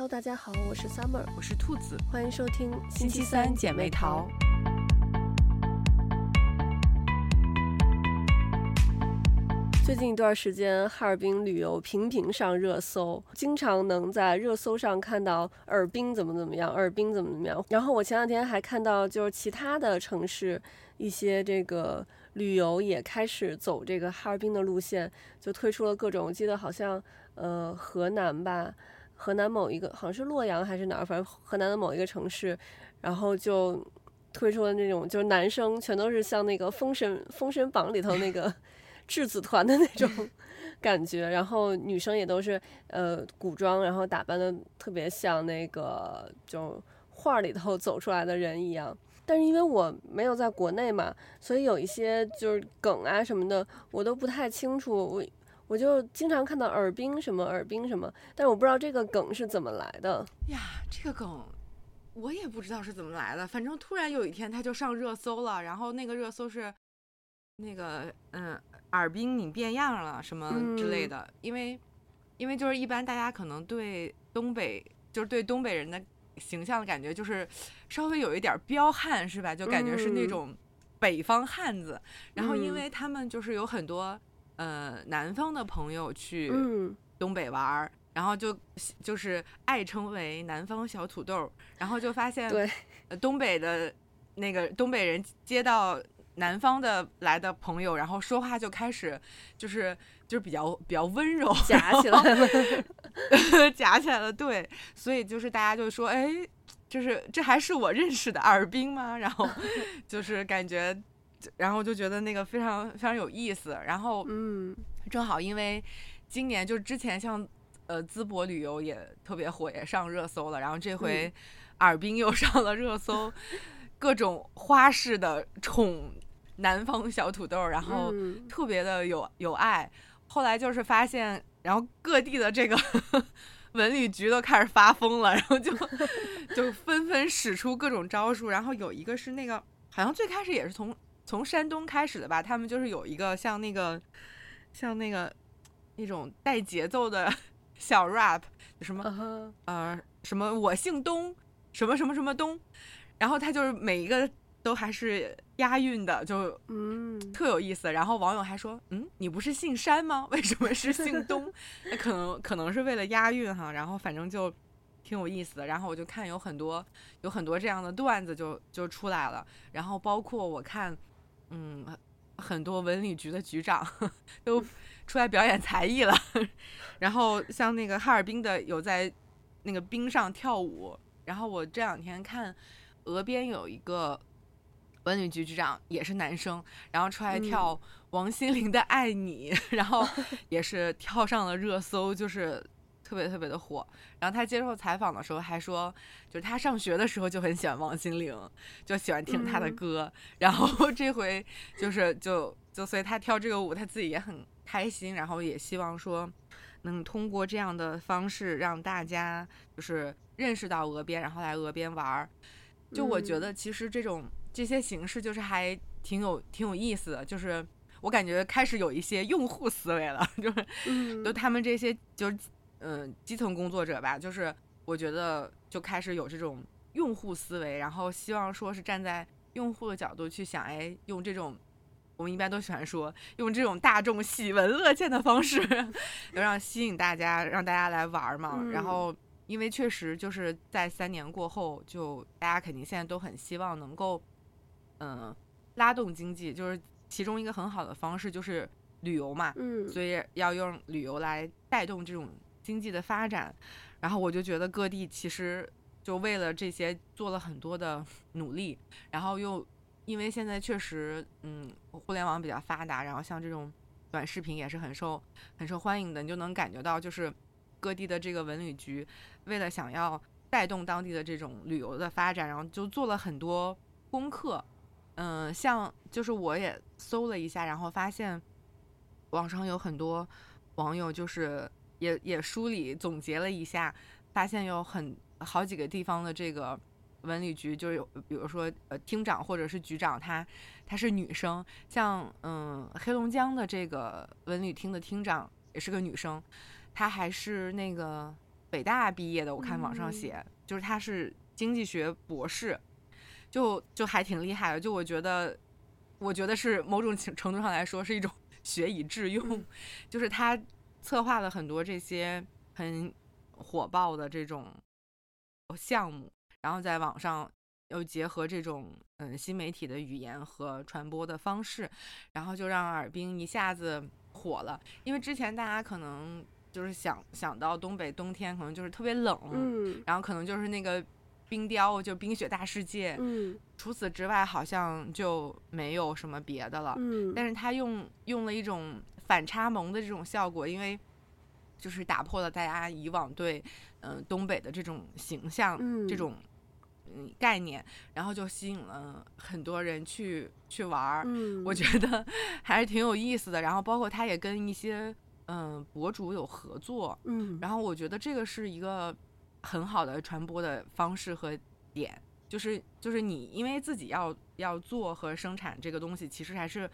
[0.00, 4.26] Hello，大家好，我是 Summer，我是兔子，欢迎收听星期三姐妹淘。
[9.84, 17.62] 最近一段时间，哈尔滨旅游频频上热搜，经常能在热搜上看到尔滨怎么怎么样，尔滨怎么怎么样。
[17.68, 20.58] 然后我前两天还看到，就是其他的城市
[20.96, 27.02] 一些这个旅游也开始走这个哈尔滨的路线，就推出了各种，我记得好像
[27.34, 28.72] 呃河南吧。
[29.22, 32.58] 河南某一个好像是洛阳还是哪儿，反正河南的某一个城市，
[33.02, 33.86] 然后就
[34.32, 38.50] 推出了那种，就是男生全都是像那个封神《封神榜》里头那个
[39.06, 40.08] 质子团的那种
[40.80, 48.96] 感觉，然后女生也都是呃古装，然后打扮的特别像那个就画里头走出来的人一样。
[49.26, 54.96] 但是因为我没有在国内嘛，所以有一些就是梗啊什么的，我都不太清楚。
[54.96, 55.22] 我。
[55.70, 60.58] 我就经常看到耳冰什么耳冰什么，但是我不知道这个梗是怎么来的呀。
[60.90, 61.46] 这个梗
[62.14, 66.74] 我也不知道是怎么来的，反正突然有一天它就上热搜了，然后那个热搜是
[67.58, 71.20] 那个嗯，耳冰你变样了什么之类的。
[71.20, 71.78] 嗯、因为
[72.36, 76.02] 因为就是一般大家可能对东北就是对东北人的
[76.38, 77.46] 形象的感觉就是
[77.88, 79.54] 稍微有一点彪悍是吧？
[79.54, 80.52] 就感觉是那种
[80.98, 81.92] 北方汉子。
[81.94, 84.20] 嗯、然后因为他们就是有很多。
[84.60, 86.52] 呃，南方的朋友去
[87.18, 88.54] 东北玩，嗯、然后就
[89.02, 92.70] 就是爱称为南方小土豆，然后就发现，对，
[93.22, 93.90] 东北的
[94.34, 95.98] 那个东北人接到
[96.34, 99.18] 南方的来的朋友，然后说话就开始
[99.56, 99.96] 就是
[100.28, 102.46] 就是比较比较温柔，夹起来了，
[103.72, 106.28] 夹起来了，对，所以就是大家就说，哎，
[106.86, 109.16] 就是这还是我认识的尔滨吗？
[109.16, 109.48] 然后
[110.06, 110.94] 就是感觉。
[111.56, 114.76] 然后就觉得那个非常非常有意思，然后嗯，
[115.10, 115.82] 正好因为
[116.28, 117.46] 今年就之前像
[117.86, 121.32] 呃淄博旅游也特别火，也上热搜了，然后这回
[121.78, 123.32] 尔滨又 上了热搜，嗯、
[123.98, 126.12] 各种花式的宠
[126.56, 128.12] 南方小土豆，然后
[128.48, 129.90] 特别的有有爱。
[130.26, 132.78] 后来就是发现，然后各地的这个
[133.72, 135.72] 文旅局都开始发疯了，然后就
[136.54, 140.94] 就纷纷使出各种招数，然后有一个是那个好像最开始也是从。
[141.30, 144.02] 从山东开始的吧，他们就是有一个像那个，
[144.72, 145.32] 像那个
[145.94, 147.32] 那种带节奏的
[147.78, 148.42] 小 rap，
[148.80, 149.52] 什么、uh huh.
[149.66, 151.32] 呃什么我姓东，
[151.72, 152.58] 什么什么什么东，
[153.18, 154.28] 然后他就是每一个
[154.60, 157.92] 都还是押韵的，就嗯特有意思。
[157.92, 160.26] 然后网友还说，嗯，你不是姓山吗？
[160.32, 161.52] 为什么是姓东？
[161.88, 163.70] 那可能可能是为了押韵哈。
[163.70, 164.52] 然后反正就
[165.04, 165.66] 挺有意思的。
[165.66, 166.84] 然后我就看有很多
[167.20, 169.46] 有很多这样的段子就就出来了。
[169.70, 170.98] 然后包括我看。
[171.50, 171.86] 嗯，
[172.38, 173.86] 很多文旅局的局长
[174.42, 174.64] 都
[175.06, 176.14] 出来表演才艺了，
[176.98, 179.12] 然后像那个哈尔滨的有在
[179.64, 182.54] 那个冰上跳舞，然后我这两天看
[183.04, 184.18] 额边有一个
[185.04, 186.62] 文旅局局长也是男生，
[186.92, 187.78] 然后出来跳
[188.10, 190.06] 王心凌的《爱你》， 然后
[190.48, 192.64] 也是跳上了热搜，就是。
[193.10, 193.84] 特别特别的火，
[194.20, 195.92] 然后他接受采访的时候还说，
[196.30, 198.38] 就是他上学的时候就很喜欢王心凌，
[198.84, 201.44] 就喜欢听她的歌，嗯、然后这回
[201.76, 206.30] 就是就就所以他跳这个舞，他自己也很开心，然后也希望说
[206.82, 209.44] 能通过这样的方式让大家
[209.76, 212.28] 就是认识到鹅边，然后来鹅边玩儿。
[212.92, 217.66] 就我觉得其实这种这些形式就是还挺有挺有意思的，就是
[218.02, 222.38] 我感觉开始有一些用户思维了， 就是就他们这些就是。
[222.80, 224.54] 嗯，基层工作者吧，就是
[224.84, 226.62] 我觉得就开始有这种
[226.94, 231.54] 用户思维，然后希望说是站在用户的角度去想，哎，用这种
[232.16, 235.60] 我们一般都喜欢说用这种大众喜闻乐见的方式，
[236.32, 238.58] 要让吸引大家，让大家来玩嘛。
[238.60, 239.14] 嗯、然后，
[239.46, 244.22] 因为确实就是在三年过后，就大家肯定现在都很希望能够，
[245.00, 245.34] 嗯，
[245.74, 248.66] 拉动经济，就是其中一个很好的方式就是
[249.02, 249.52] 旅游嘛。
[249.56, 252.26] 嗯，所以要用旅游来带动这种。
[252.62, 253.54] 经济的发展，
[254.00, 255.68] 然后我就觉得各地其实
[256.02, 258.78] 就为了这些做了很多的努力，
[259.10, 259.66] 然后又
[260.04, 263.72] 因为现在确实嗯互联网比较发达，然后像这种
[264.10, 265.22] 短视频也是很受
[265.56, 267.32] 很受欢迎的，你就能感觉到就是
[267.78, 269.06] 各地的这个文旅局
[269.44, 273.76] 为了想要带动当地的这种旅游的发展，然后就做了很多
[274.10, 274.64] 功课，
[275.16, 278.40] 嗯，像就是我也搜了一下，然后发现
[279.30, 280.28] 网上有很多
[280.76, 281.70] 网友就是。
[282.00, 283.94] 也也梳理总结了一下，
[284.32, 286.78] 发现有很好几个地方的这个
[287.22, 290.44] 文旅局就有，比如说呃厅长或者是局长，她
[290.84, 296.42] 她是女生，像嗯黑龙江的这个文旅厅的厅长也是个女生，
[296.94, 298.34] 她还是那个
[298.70, 302.78] 北大毕业的，我看网上写，嗯、就是她是经济学博士，
[303.50, 304.80] 就就还挺厉害的。
[304.80, 305.58] 就我觉得，
[306.18, 308.30] 我觉得是某种程度上来说是一种
[308.62, 309.64] 学以致用，嗯、
[310.08, 310.58] 就是他
[311.00, 312.44] 策划了很多这些
[312.74, 313.12] 很
[313.52, 314.72] 火爆的这种
[315.76, 316.30] 项目，
[316.62, 317.50] 然后在网上
[317.88, 321.90] 又结合这种嗯新媒体的语言和传播的方式，
[322.32, 324.80] 然后就让尔滨一下子火了。
[325.04, 326.44] 因为之前大家可能。
[326.72, 331.04] 就是想想到东北冬天可能就是特别冷，嗯，然后可能就是那个
[331.48, 340.98] 冰雕，就冰雪大世界，嗯，除此之外好像就没有什么别的了，嗯，但是他用用了一种反差萌的这种效果，因为
[341.78, 343.62] 就是打破了大家以往对
[344.00, 346.34] 嗯、呃、东北的这种形象，嗯，这种
[347.06, 352.26] 嗯概念，然后就吸引了很多人去去玩儿，嗯，我觉得
[352.64, 355.14] 还是挺有意思的，然后包括他也跟一些。
[355.52, 359.12] 嗯，博主有合作，嗯，然后我觉得这个是一个
[359.62, 361.58] 很好的传播的方式和
[361.92, 366.88] 点，就是就是你因为自己要要做和生产这个东西，其实还是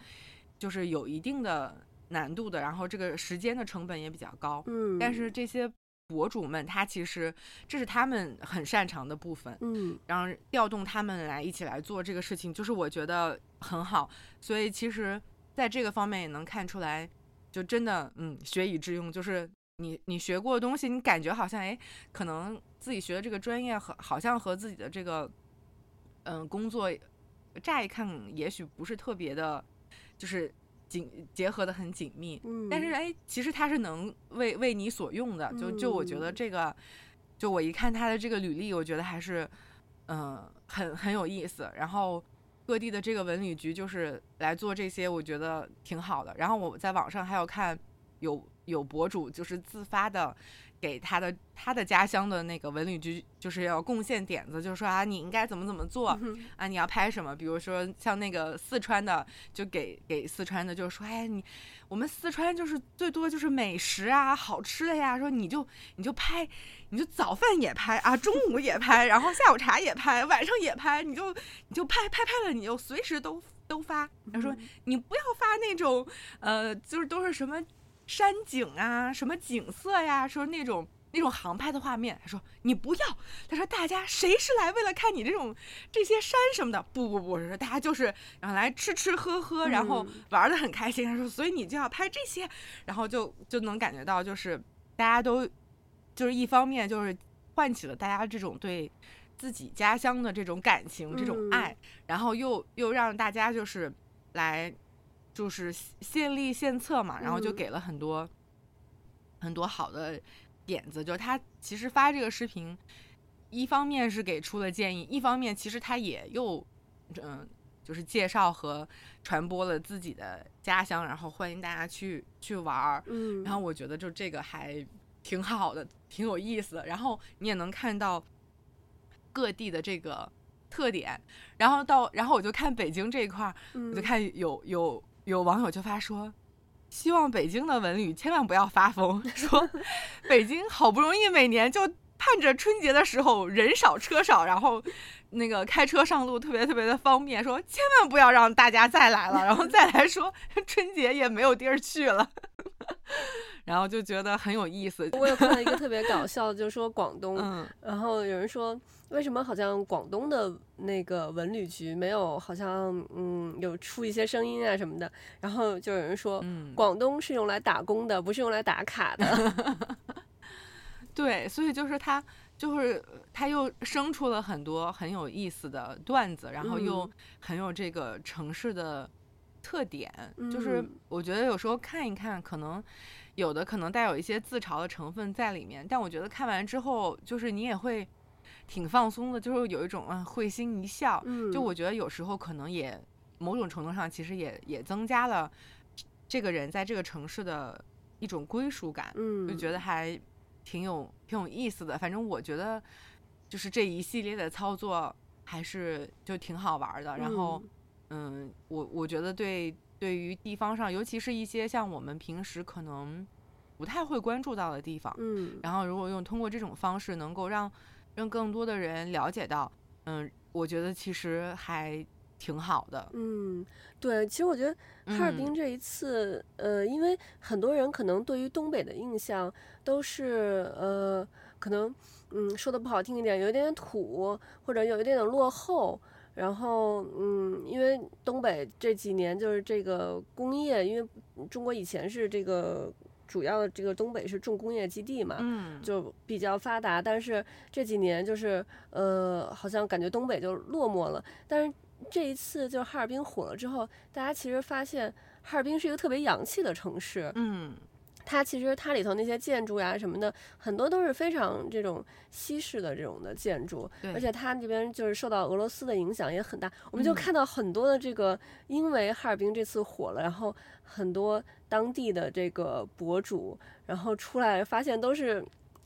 [0.57, 5.71] 就是有一定的难度的，然后这个时间的成本也比较高，嗯，但是这些
[6.07, 7.33] 博主们他其实
[7.67, 14.09] 这是他们很擅长的部分，嗯，然后调动他们来一起来做这个事情，就是我觉得很好，
[14.39, 15.21] 所以其实
[15.55, 17.09] 在这个方面也能看出来。
[17.49, 21.75] 就真的，嗯，学以致用，就是你你学过的东西，你感觉好像，哎，
[22.11, 25.31] 可能自己学的这个专业和好像和自己的这个，
[26.23, 26.91] 嗯，工作，
[27.63, 29.63] 乍一看也许不是特别的，
[30.17, 30.53] 就是
[30.87, 36.75] 紧结合的很紧密，嗯，但是哎，其实它是能为为你所用的，就就我觉得这个，
[37.37, 39.49] 就我一看他的这个履历，我觉得还是，
[40.07, 42.23] 嗯，很很有意思，然后。
[42.67, 46.35] 各地的这个文旅局就是来做这些，我觉得挺好的。
[46.37, 47.79] 然后我在网上还有看，
[48.19, 50.35] 有有博主就是自发的。
[50.79, 56.09] 给他的他的家乡的那个文旅局，就是要贡献点子，就是说啊，你应该怎么怎么做
[56.55, 56.67] 啊？
[56.67, 57.35] 你要拍什么？
[57.35, 61.43] 比如说像那个四川的，就给给四川的，就是说，哎，你
[61.87, 65.17] 我们四川就是最多就是美食啊，好吃的呀。
[65.17, 66.47] 说你就你就拍，
[66.89, 74.07] 你就早饭也拍啊，中午也拍，然后下午茶也拍，晚上也拍，你就你就拍拍拍了，你就随时都都发。
[74.31, 76.05] 他说你不要发那种
[76.39, 77.59] 呃，就是都是什么。
[78.07, 80.25] 山景啊，什么景色呀？
[80.27, 83.05] 说那种那种航拍的画面，他说你不要。
[83.49, 85.53] 他说大家谁是来为了看你这种
[85.91, 86.81] 这些山什么的？
[86.93, 88.05] 不不不，说大家就是
[88.39, 91.05] 然后来吃吃喝喝，然后玩得很开心。
[91.05, 92.49] 他说所以你就要拍这些，
[92.85, 94.57] 然后就就能感觉到就是
[94.95, 95.45] 大家都
[96.15, 97.15] 就是一方面就是
[97.55, 98.89] 唤起了大家这种对
[99.37, 101.75] 自己家乡的这种感情这种爱，
[102.05, 103.91] 然后又又让大家就是
[104.33, 104.73] 来。
[105.37, 108.29] 就是献力献策嘛，然后就给了很多、嗯、
[109.41, 110.19] 很多好的
[110.65, 111.03] 点子。
[111.03, 112.75] 就他其实发这个视频，
[113.51, 116.65] 一方面是给出了建议，一方面其实他也又
[117.21, 117.47] 嗯，
[117.83, 118.87] 就是介绍和
[119.21, 123.03] 传播了自己的家乡，然后欢迎大家去去玩儿。
[123.05, 124.83] 嗯，然后我觉得就这个还
[125.21, 126.87] 挺好的，挺有意思的。
[126.87, 128.23] 然后你也能看到
[129.31, 130.27] 各地的这个
[130.67, 131.21] 特点。
[131.59, 135.03] 然后到然后我就看北京这一块儿，嗯、我就看有有。
[135.27, 136.33] 有网友就发说，
[136.89, 139.69] 希望北京的文旅千万不要发疯， 说
[140.29, 141.81] 北京好不容易每年就
[142.17, 144.81] 盼着春节的时候人少车少，然后
[145.31, 150.33] 那个开车上路特别特别的方便，说千万不要让大家再来了，然后再来说
[150.65, 152.29] 春节也没有地儿去了，
[153.65, 155.09] 然后就觉得很有意思。
[155.11, 158.79] 我有看到一个特别搞笑的，就是说广东，嗯，然后有人说。
[159.09, 165.09] 为什么好像广东的那个文旅局没有好像嗯有出一些声音啊什么的？
[165.39, 169.75] 然后就有人说，嗯，广东是用来打工的，不是用来打卡的。
[171.15, 172.21] 对，所以就是他
[172.57, 177.09] 就是他又生出了很多很有意思的段子，然后又
[177.39, 179.09] 很有这个城市的
[179.63, 180.13] 特点。
[180.35, 182.83] 嗯，就是我觉得有时候看一看，可能
[183.35, 188.05] 有的可能带有一些自嘲的成分在里面，但我觉得看完之后，就是你也会。
[188.67, 191.21] 挺放松的，就是有一种嗯会心一笑。
[191.25, 193.01] 嗯，就我觉得有时候可能也
[193.37, 195.49] 某种程度上，其实也也增加了
[196.27, 197.83] 这个人在这个城市的
[198.19, 199.11] 一种归属感。
[199.15, 200.19] 嗯，就觉得还
[200.63, 201.97] 挺有挺有意思的。
[201.97, 202.81] 反正我觉得
[203.47, 207.17] 就是这一系列的操作还是就挺好玩的。
[207.17, 207.63] 然后
[208.09, 213.25] 嗯，我我觉得对对于地方上，尤其是一些像我们平时可能
[213.77, 217.71] 不太会关注到的地方，嗯，然后如果用通过这种方式能够让
[218.17, 219.71] 让更多的人了解到，
[220.05, 222.03] 嗯，我觉得其实还
[222.39, 223.07] 挺好的。
[223.13, 223.63] 嗯，
[223.99, 231.27] 对，其实我觉得哈尔滨这一次，嗯、呃，因为很多人可能对于东北的印象都是，呃，
[231.59, 231.93] 可能
[232.31, 235.99] 嗯说的不好听一点，有一点点土，或者有一点点落后。
[236.33, 241.07] 然后嗯，因为东北这几年就是这个工业，因为
[241.51, 242.91] 中国以前是这个。
[243.27, 247.01] 主要的这个东北是重工业基地嘛，嗯，就比较发达。
[247.01, 251.23] 但是这几年就是呃，好像感觉东北就落寞了。
[251.47, 251.73] 但是
[252.09, 257.73] 这一次就哈尔滨火了之后，大家其实发现哈尔滨是一个特别洋气的城市，嗯。
[258.29, 266.69] 它其实它里头那些建筑呀什么的，很多都是非常这种西式的这种的建筑，而且它这边就是受到俄罗斯的影响也很大。
[266.91, 270.53] 我们就看到很多的这个，因为哈尔滨这次火了，然后
[270.83, 275.41] 很多当地的这个博主，然后出来发现都是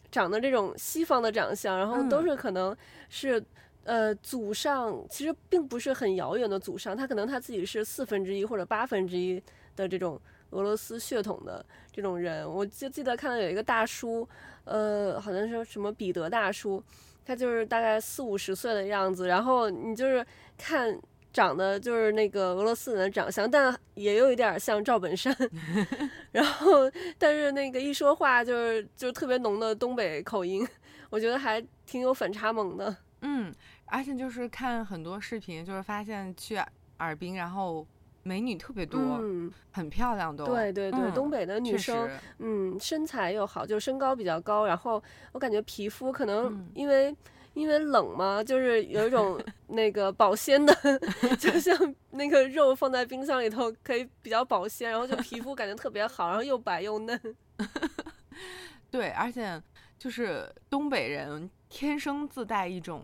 [0.09, 2.75] 长得这种西方的长相，然后都是可能
[3.07, 3.39] 是
[3.83, 9.39] 呃祖上其实并不是很遥远的祖上，他可能他自己是四分之一或者八分之一
[9.75, 10.19] 的这种。
[10.51, 14.27] 俄罗斯血统的这种人，我就记得看到有一个大叔，
[14.63, 16.81] 呃，好像是什么彼得大叔，
[17.25, 20.25] 他就是大概四五十岁的样子，然后你就是
[20.57, 20.97] 看
[21.33, 25.35] 长得就是那个俄罗斯人的长相，但也有一点像赵本山，
[26.31, 30.67] 然后但是那个一说话就是就特别浓的东北口音，
[31.09, 32.95] 我觉得还挺有反差萌的。
[33.21, 33.53] 嗯，
[33.85, 36.67] 而且就是看很多视频，就是发现去哈
[36.97, 37.87] 尔滨，然后。
[38.23, 40.45] 美女特别多，嗯，很漂亮都。
[40.45, 45.01] 对对对，嗯，东北的女生，嗯，身材又好，就身高比较高，然后
[45.31, 47.17] 我感觉皮肤可能因为，嗯，
[47.55, 50.73] 因为冷嘛，就是有一种 那个保鲜的，
[51.39, 51.75] 就像
[52.11, 57.19] 那个肉放在冰箱里头可以比较保鲜，然后就皮肤感觉特别好，然后又白又嫩。
[58.91, 59.59] 对，而且
[59.97, 63.03] 就是东北人天生自带一种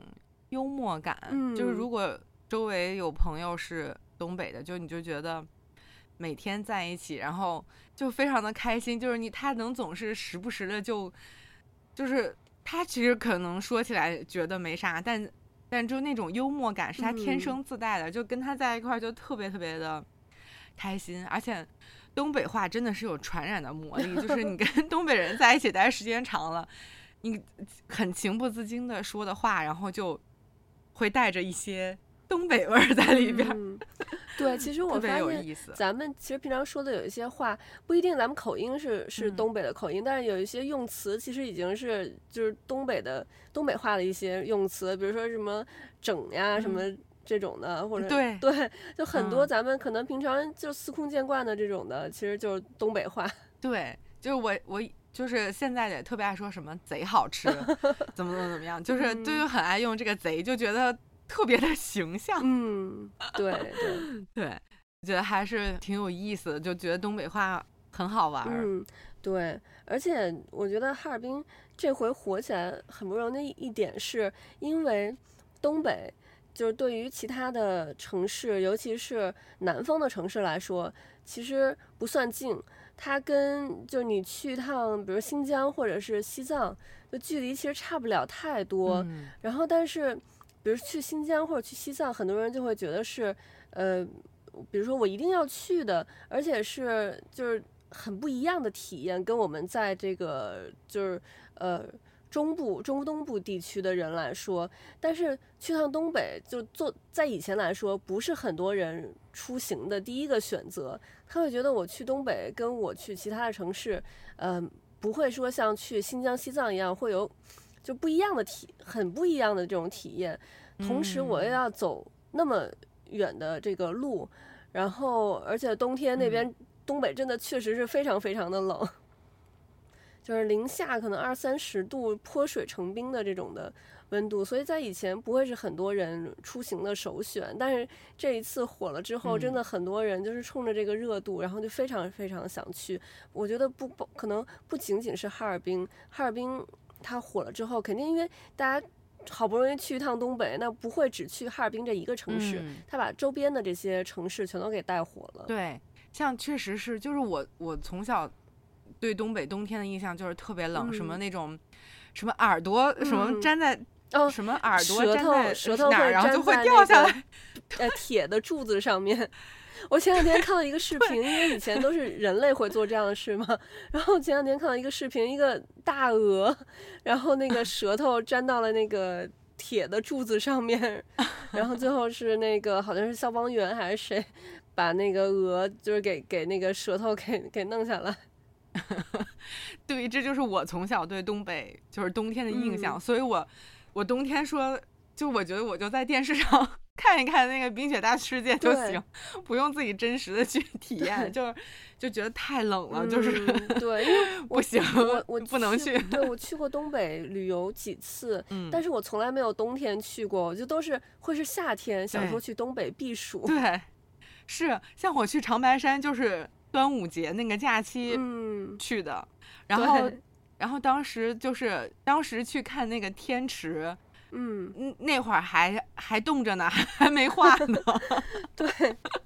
[0.49, 3.95] 幽默感，嗯，就是如果周围有朋友是。
[4.17, 5.45] 东北的，就你就觉得
[6.17, 7.63] 每天在一起，然后
[7.95, 8.99] 就非常的开心。
[8.99, 11.11] 就是你他能总是时不时的就，
[11.93, 15.29] 就是他其实可能说起来觉得没啥，但
[15.69, 20.03] 但就那种幽默感是他天生自带的，嗯、就跟他在一块儿就特别特别的
[20.75, 21.25] 开心。
[21.27, 21.65] 而且
[22.15, 26.67] 东北话真的是有传染的魔力，就是你 跟东北人在一起待时间长了，
[27.21, 27.39] 你
[27.89, 30.19] 很情不自禁的说的话，然后就
[30.93, 31.97] 会带着一些。
[32.27, 33.79] 东北味儿在里边、嗯，
[34.37, 45.65] 对，其实我发现咱们其实平常说的有一些话，不一定咱们口音是是东北的口音，嗯、但是有一些用词其实已经是就是东北的东北话的一些用词，比如说什么
[46.01, 46.81] 整呀、嗯、什么
[47.25, 53.25] 这种的，或者对对，就很多咱们可能平常就司空见惯的这种的，其实就是东北话。
[53.61, 54.81] 对，就是我我
[55.13, 57.47] 就是现在也特别爱说什么贼好吃，
[58.13, 60.97] 怎么怎么怎么样，就是就很爱用这个贼，就觉得。
[61.27, 64.45] 特别的形象，嗯，对对对，
[65.01, 68.47] 我觉得还是挺有意思的，就觉得东北话很好玩。
[68.49, 68.85] 嗯，
[69.21, 71.43] 对，而且我觉得哈尔滨
[71.75, 75.15] 这回火起来很不容易一点，是因为
[75.61, 76.11] 东北
[76.53, 80.91] 就是对于其他的城市，尤其是南方的城市来说，
[81.25, 82.57] 其实不算近。
[82.95, 86.75] 它跟就是你去一趟，比如新疆或者是西藏，
[87.11, 89.03] 就距离其实差不了太多。
[89.03, 90.17] 嗯，然后但是。
[90.67, 93.33] 比如去新疆或者去西藏，很多人就会觉得是，
[93.69, 94.05] 呃，
[94.69, 101.21] 比如说我一定要去的，而且是就是很不一样的体验，跟我们在这个就是
[101.53, 101.85] 呃
[102.29, 104.69] 中部、中东部地区的人来说，
[104.99, 114.03] 但是去趟东北就做在以前来说不是很多人出行的第一个选择，他会觉得我去东北跟我去其他的城市，
[114.35, 114.69] 嗯、
[114.99, 117.31] 不会说像去新疆、西藏一样会有。
[117.87, 120.37] 就不一样的体，很不一样的这种体验。
[120.79, 122.69] 同时，我又要走那么
[123.11, 124.37] 远的这个路，嗯、
[124.73, 126.53] 然后而且冬天那边
[126.85, 128.89] 东北真的确实是非常非常的冷，嗯、
[130.21, 133.73] 就是零下可能二三十度，泼水成冰的这种的
[134.09, 134.43] 温度。
[134.43, 142.99] 所以在以前不会是很多人出行的首选，但是这一次火了之后，真的很多人就是冲着这个热度，然后就非常非常想去。
[143.31, 146.61] 我觉得不不可能不仅仅是哈尔滨，哈尔滨。
[147.07, 148.85] 它火了之后，肯定因为大家
[149.29, 155.45] 好不容易去一趟东北，那不会只去哈尔滨这一个城市，它、嗯、把周边的这些城市全都给带火了。
[155.47, 155.79] 对，
[156.11, 158.29] 像确实是，就是我我从小
[158.99, 161.57] 对东北冬天的印象就是特别冷，嗯、什么那种
[162.13, 163.79] 什么耳朵、嗯、什么粘在
[164.11, 167.23] 哦什么耳朵舌头舌头那个、然后就会掉下来，
[167.77, 169.29] 呃铁的柱子上面。
[169.89, 173.45] 我前两天看到一个视频，因为以前都是人类会做这样的事嘛。
[173.91, 176.55] 然后前两天看到一个视频，一个大鹅，
[177.03, 181.03] 然后那个 舌头粘到了那个铁的柱子上面，
[181.51, 184.25] 然后最后是那个好像是消防员还是谁，
[184.75, 188.15] 把那个鹅就是给给那个舌头给给弄下来。
[189.87, 193.47] 对，这就是我从小对东北就是冬天的印象，嗯、所以我
[193.93, 194.79] 我冬天说，
[195.17, 199.01] 就我觉得我就在电视上 看一看那个冰雪大世界就行，
[199.43, 201.53] 不用自己真实的去 体验，就
[201.97, 203.45] 就觉得太冷了，嗯、就是
[203.79, 205.97] 对，因为 不行，我我不能去。
[206.03, 213.43] 对，我去过东北旅游几次，嗯、但是我从来没有冬天去过，我就都是会是夏天想说去东北避暑。
[213.47, 213.81] 对，
[214.45, 218.19] 是像我去长白山就是端午节那个假期
[218.79, 219.27] 去的。
[219.31, 219.33] 嗯
[219.67, 220.11] 然后，
[220.57, 223.95] 然后当时就是当时去看那个天池，
[224.31, 227.79] 嗯，那会儿还还冻着呢， 还没化呢。
[228.55, 228.67] 对，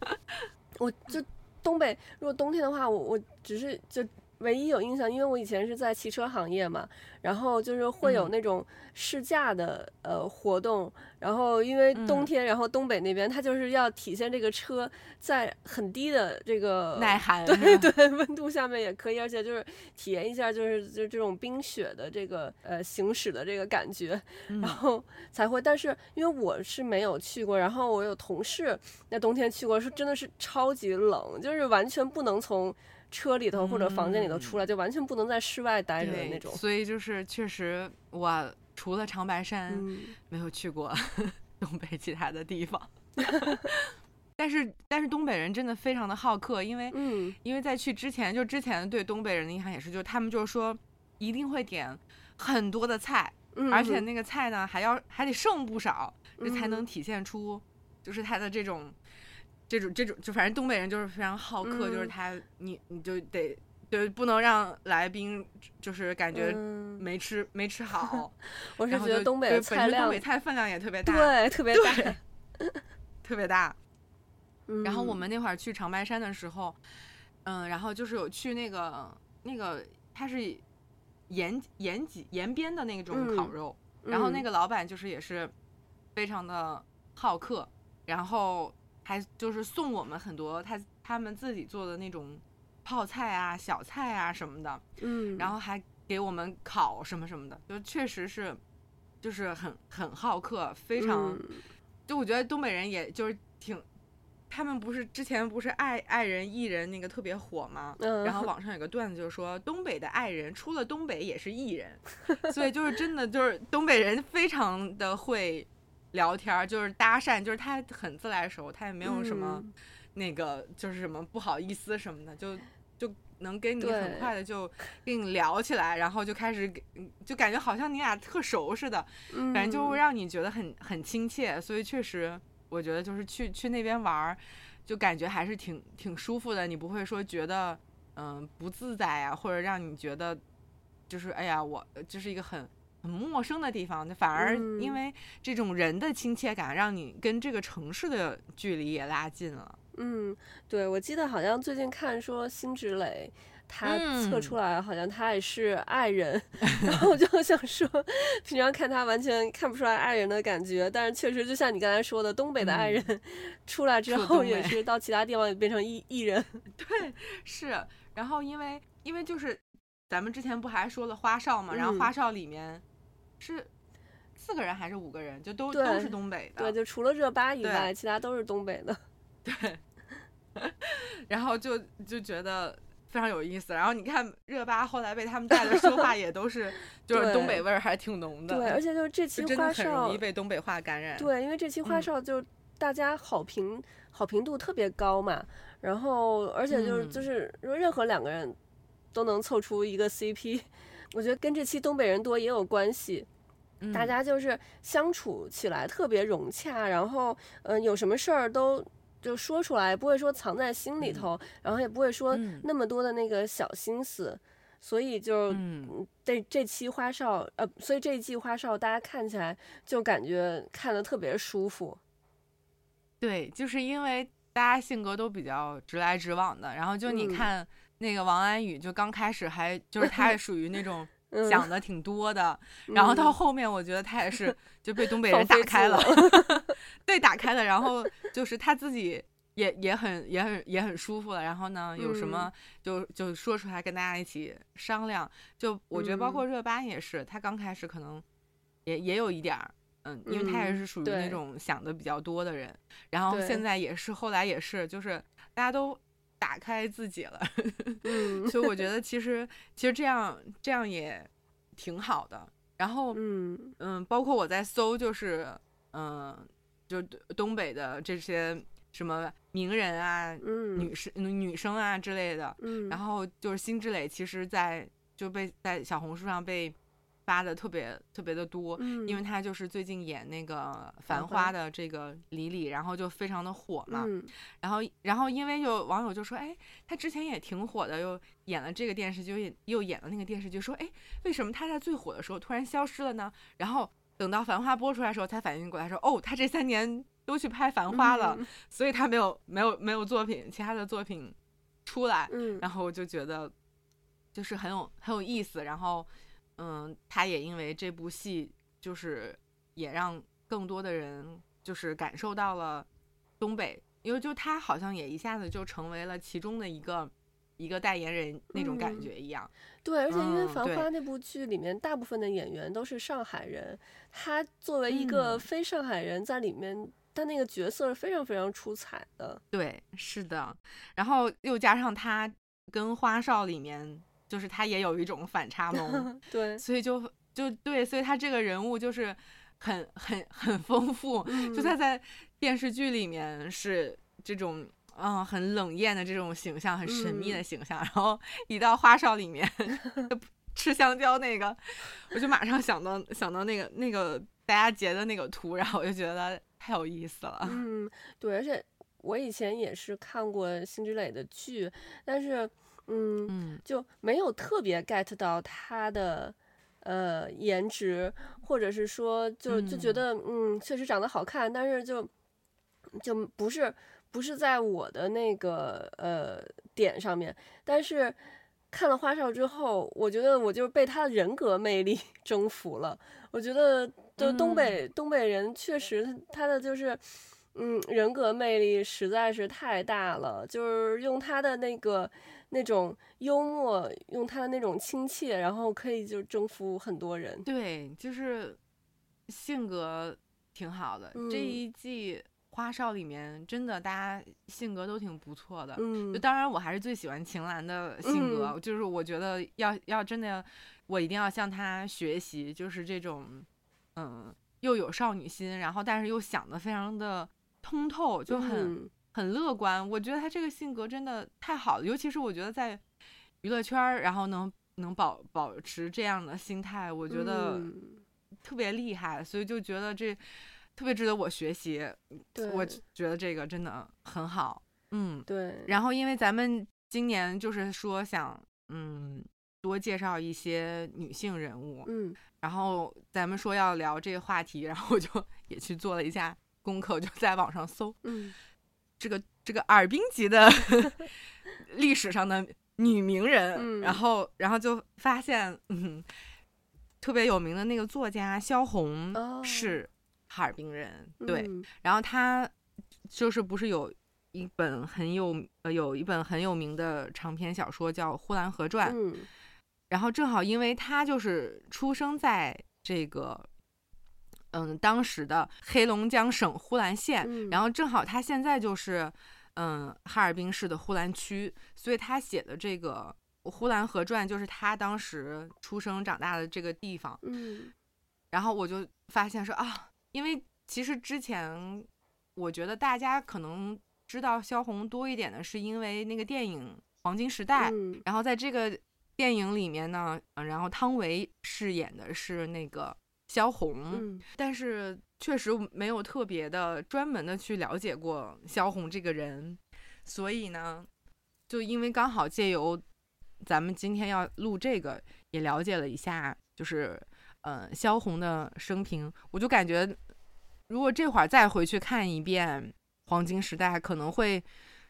[0.79, 1.23] 我就
[1.63, 4.05] 东北，如果冬天的话，我我只是就。
[4.41, 6.87] 唯一有印象，因为我以前是在汽车行业嘛，
[7.21, 24.19] 然后就是会有那种试驾的、嗯、呃活动，然后因为冬天，嗯、然后东北那边它就是要体现这个车在很低的这个耐寒，对 对温度下面也可以，而且就是体验一下就是就这种冰雪的这个呃行驶的这个感觉，
[24.49, 25.61] 嗯、然后才会。
[25.61, 28.77] 但是因为我是没有去过，然后我有同事
[29.09, 32.73] 那冬天去过，是真的是超级冷，就是完全不能从。
[33.11, 36.49] 车里头或者房间里头出来，嗯、就完全不能在室外待着的那种。
[36.55, 39.99] 所以就是确实，我除了长白山，嗯、
[40.29, 40.91] 没有去过
[41.59, 42.81] 东北其他的地方。
[44.37, 50.75] 但是但是东北人真的非常的好客，因为、嗯、因为在去之前，就之前对东北人的印象也是，就他们就是说
[51.17, 51.95] 一定会点
[52.37, 57.61] 很多的菜，嗯、而且那个菜呢还要还得剩不少，这、嗯、才能体现出
[58.01, 58.91] 就是他的这种。
[59.71, 63.57] 这种这种就反正东北人就是非常好客，嗯、就是他你你就得
[63.89, 65.45] 就不能让来宾
[65.79, 66.51] 就是感觉
[66.99, 68.29] 没吃、嗯、没吃好。
[68.75, 72.15] 我是觉得东北的菜量，东北菜分量也特别大，对，特别大，
[73.23, 73.73] 特别大。
[74.67, 76.75] 嗯、然后我们那会儿去长白山的时候，
[77.43, 79.09] 嗯，然后就是有去那个
[79.43, 79.81] 那个
[80.13, 80.53] 它是
[81.29, 83.73] 延延吉延边的那种烤肉，
[84.03, 85.49] 嗯、然后那个老板就是也是
[86.13, 87.65] 非常的好客，
[88.05, 88.69] 然后。
[89.11, 92.39] 还就是送我们很多他他们自己做的那种
[92.81, 98.55] 泡菜啊、小菜啊什么的，嗯，然后还给我们烤什么什么的，就确实是，
[99.19, 101.49] 就是很很好客，非常，嗯、
[102.07, 103.83] 就我觉得东北人也就是挺，
[104.49, 107.93] 他们不是之前不是爱爱人艺人那个特别火吗？
[107.99, 111.99] 嗯，然后 网上有个段子就是说东北的爱人出了东北也是艺人，
[112.53, 115.67] 所以就是真的就是东北人非常的会。
[116.11, 119.63] 聊天就是搭讪，就是他很自来熟，他也没有什么
[120.15, 122.57] 那个就是什么不好意思什么的，就
[122.97, 124.69] 就能跟你很快的就
[125.05, 126.71] 跟你聊起来，然后就开始
[127.23, 134.37] 就感觉好像你俩特熟似的，反正就会让你觉得很很亲切，所以确实我觉得就是去去那边玩，
[134.85, 137.79] 就感觉还是挺挺舒服的，你不会说觉得
[138.15, 140.37] 嗯不自在啊，或者让你觉得
[141.07, 142.69] 就是哎呀我就是一个很。
[143.01, 149.79] 很陌生的地方，反而因为这种人的亲切感，让你跟这个城市的距离也拉近了。
[149.97, 150.35] 嗯，
[150.69, 153.31] 对，我记得好像最近看说辛芷蕾，
[153.67, 157.87] 她测出来好像她也是爱人，嗯、 然后我就想说，
[158.45, 163.21] 平常看她完全看不出来爱人的感觉，但是确实就像你刚才说的，东北的爱人、嗯、
[163.67, 166.43] 出来之后也是到其他地方也变成艺艺人。
[166.77, 169.59] 对，是，然后因为因为就是
[170.09, 172.81] 咱们之前不还说了花少嘛，然后花少里面。
[173.41, 173.65] 是
[174.35, 175.41] 四个人还是五个人？
[175.41, 176.63] 就都都是东北的。
[176.63, 178.95] 对，就除了热巴以外，其他都是东北的。
[179.43, 179.77] 对。
[181.27, 182.77] 然后就就觉得
[183.09, 183.73] 非常有意思。
[183.73, 186.71] 然后你看热巴后来被他们带的说话也都是，
[187.07, 188.55] 就是东北味儿还挺浓的。
[188.55, 191.17] 对，而且就是这期花少很容易被东北话感染。
[191.17, 192.43] 对，因为这期花少就
[192.77, 195.43] 大家好评、嗯、好评度特别高嘛。
[195.79, 198.55] 然后而且就是、嗯、就是说任何两个人
[199.11, 200.61] 都能凑出一个 CP。
[201.13, 203.25] 我觉得跟这期东北人多也有关系，
[203.81, 208.81] 嗯、大家就是相处起来特别融洽，然后嗯、呃，有什么事儿都
[209.21, 214.39] 就说出来，不会说藏在心里头，嗯、然后也不会说那么多的那个小心思，嗯、
[214.79, 221.97] 所以就嗯，这这期花少呃，所以这一季花少大家看起来就感觉看的特别舒服。
[223.19, 227.61] 对，就是因为大家性格都比较直来直往的，然后就你看。
[227.61, 227.67] 嗯
[228.01, 231.07] 那个王安宇就刚开始还就是他也 属于那种
[231.47, 235.99] 想的挺多的，嗯、然后到后面我觉得他也是 就被东北人打开了，
[237.05, 248.21] 对，打开了，然后就是他自己也也很也很也很舒服了，然后呢有什么就就说出来跟大家一起商量，就我觉得包括热巴也是，他刚开始可能
[248.85, 249.71] 也也有一点儿，
[250.03, 252.75] 嗯，因为他也是属于那种想的比较多的人，
[253.11, 255.95] 然后现在也是后来也是就是大家都。
[256.41, 257.39] 打开自己了。
[258.03, 261.23] 嗯， 所以我觉得其实其实这样这样也
[261.75, 262.51] 挺好的。
[262.77, 265.47] 然后嗯嗯，包括我在搜，就是
[265.93, 266.35] 嗯，
[266.87, 266.99] 就
[267.37, 268.59] 东北的这些
[268.91, 272.57] 什么名人啊、嗯女生女生啊之类的。
[272.61, 276.73] 嗯，然后就是辛芷蕾，其实在就被在小红书上被。
[277.23, 284.03] 发的特别特别的多，嗯，因为他就是最近演那个《繁花》的这个李李，然后就非常的火嘛。
[284.07, 284.25] 嗯，
[284.61, 286.55] 然后然后因为有网友就说，哎，
[286.87, 290.89] 他之前也挺火的，又演了这个电视剧，又演了那个电视剧，说，哎，
[291.23, 293.31] 为什么他在最火的时候突然消失了呢？
[293.57, 301.33] 然后等到《繁花》播出来的时候，才反应过来说，哦，他这三年都去拍《繁花》了，嗯， 所以他没有没有没有作品，其他的作品
[301.85, 302.27] 出来。
[302.31, 303.51] 嗯，然后我就觉得
[304.33, 306.05] 就是很有很有意思，然后。
[306.63, 309.35] 嗯，他也因为这部戏，就是
[309.73, 312.85] 也让更多的人就是感受到了
[313.39, 317.09] 东北，因为就他好像也一下子就成为了其中的一个
[317.57, 319.49] 一个代言人那种感觉一样。
[319.51, 323.79] 嗯、对，而且因为《繁花》嗯、那部剧里面大部分的演员都是上海人，
[324.11, 329.41] 他作为一个非上海人在里面，嗯、他那个角色是非常非常出彩的。
[329.49, 330.55] 对，是的，
[330.93, 332.31] 然后又加上他
[332.71, 333.99] 跟花少里面。
[334.31, 337.01] 就是他也有一种反差萌， 对，所以就
[337.33, 339.13] 就对，所以他这个人物就是
[339.57, 341.21] 很很很丰富。
[341.27, 342.01] 嗯、就他在
[342.39, 344.65] 电视剧里面是这种
[344.95, 348.17] 嗯很冷艳的这种形象，很神秘的形象，嗯、然后
[348.47, 349.45] 一到花少里面
[350.55, 351.53] 吃香蕉那个，
[352.11, 357.45] 我就马上想到想到那个那个大家截的那个图，然后我就觉得太有意思了。
[357.51, 358.63] 嗯，对，而且
[358.99, 361.69] 我以前也是看过辛芷蕾的剧，
[362.05, 362.49] 但是。
[362.87, 366.33] 嗯，就没有特别 get 到他的
[366.81, 372.07] 呃颜值，或者是说就就觉得嗯确实长得好看，但是就
[373.01, 373.73] 就不是
[374.11, 376.43] 不是在我的那个呃
[376.75, 377.33] 点上面。
[377.63, 378.13] 但是
[378.69, 382.97] 看了花少之后，我觉得我就被他的人格魅力 征服了。
[383.31, 386.97] 我觉得就东北、嗯、东北人确实他的就是
[387.55, 392.09] 嗯人格魅力实在是太大了，就是用他的那个。
[392.53, 397.41] 那种幽默，用他的那种亲切，然后可以就征服很多人。
[397.43, 398.57] 对，就是
[399.29, 400.15] 性格
[400.53, 401.09] 挺好的。
[401.15, 405.77] 嗯、这一季花少里面，真的大家性格都挺不错的。
[405.79, 410.43] 嗯，就当然我还是最喜欢秦岚的性格，嗯、就是我觉得要要真的，
[410.87, 413.41] 我一定要向她学习，就是这种，
[413.95, 417.27] 嗯，又有少女心，然后但是又想得非常的
[417.61, 418.75] 通透，就很。
[418.75, 422.79] 嗯很乐观，我觉得他这个性格真的太好了，尤其是我觉得在
[423.41, 427.61] 娱乐圈，然后能能保保持这样的心态，我觉得
[428.41, 430.15] 特别厉害，所以就觉得这
[430.75, 431.85] 特别值得我学习。
[432.33, 434.61] 对，我觉得这个真的很好。
[434.91, 435.63] 嗯，对。
[435.67, 439.23] 然后因为咱们今年就是说想嗯
[439.59, 445.09] 多介绍一些女性人物，嗯，然后咱们说要聊这个话题，然后我就
[445.47, 448.33] 也去做了一下功课，就在网上搜，嗯。
[449.01, 450.47] 这个这个尔滨籍的
[451.73, 456.03] 历史上的女名人，嗯、然后然后就发现，嗯，
[456.99, 459.89] 特别有名的那个作家萧红是
[460.27, 462.47] 哈尔滨人，哦、对，嗯、然后他
[463.09, 463.91] 就是不是有
[464.33, 469.17] 一本很有呃有一本很有名的长篇小说叫《呼兰河传》，嗯、
[469.89, 473.49] 然后正好因为他就是出生在这个。
[474.51, 479.11] 嗯，当时的黑龙江省呼兰县，嗯、然后正好他现在就是，
[479.53, 483.15] 嗯，哈尔滨市的呼兰区，所以他写的这个
[483.49, 487.17] 《呼兰河传》就是他当时出生长大的这个地方。
[487.21, 487.71] 嗯，
[488.31, 491.81] 然后我就发现说啊，因为其实之前
[492.35, 498.77] 我觉得大家可能知道萧红多一点的是因为那个电影《黄金时代》，嗯、然后在这个
[499.15, 502.93] 电影里面呢，然后汤唯饰演的是那个。
[503.31, 509.57] 萧红，嗯，但是确实没有特别的专门的去了解过萧红这个人，
[510.03, 510.85] 所以呢，
[511.47, 512.77] 就因为刚好借由
[513.45, 517.01] 咱们今天要录这个，也了解了一下，就是
[517.43, 519.87] 呃萧红的生平，我就感觉
[520.67, 522.61] 如果这会儿再回去看一遍
[523.09, 524.43] 《黄金时代》，可能会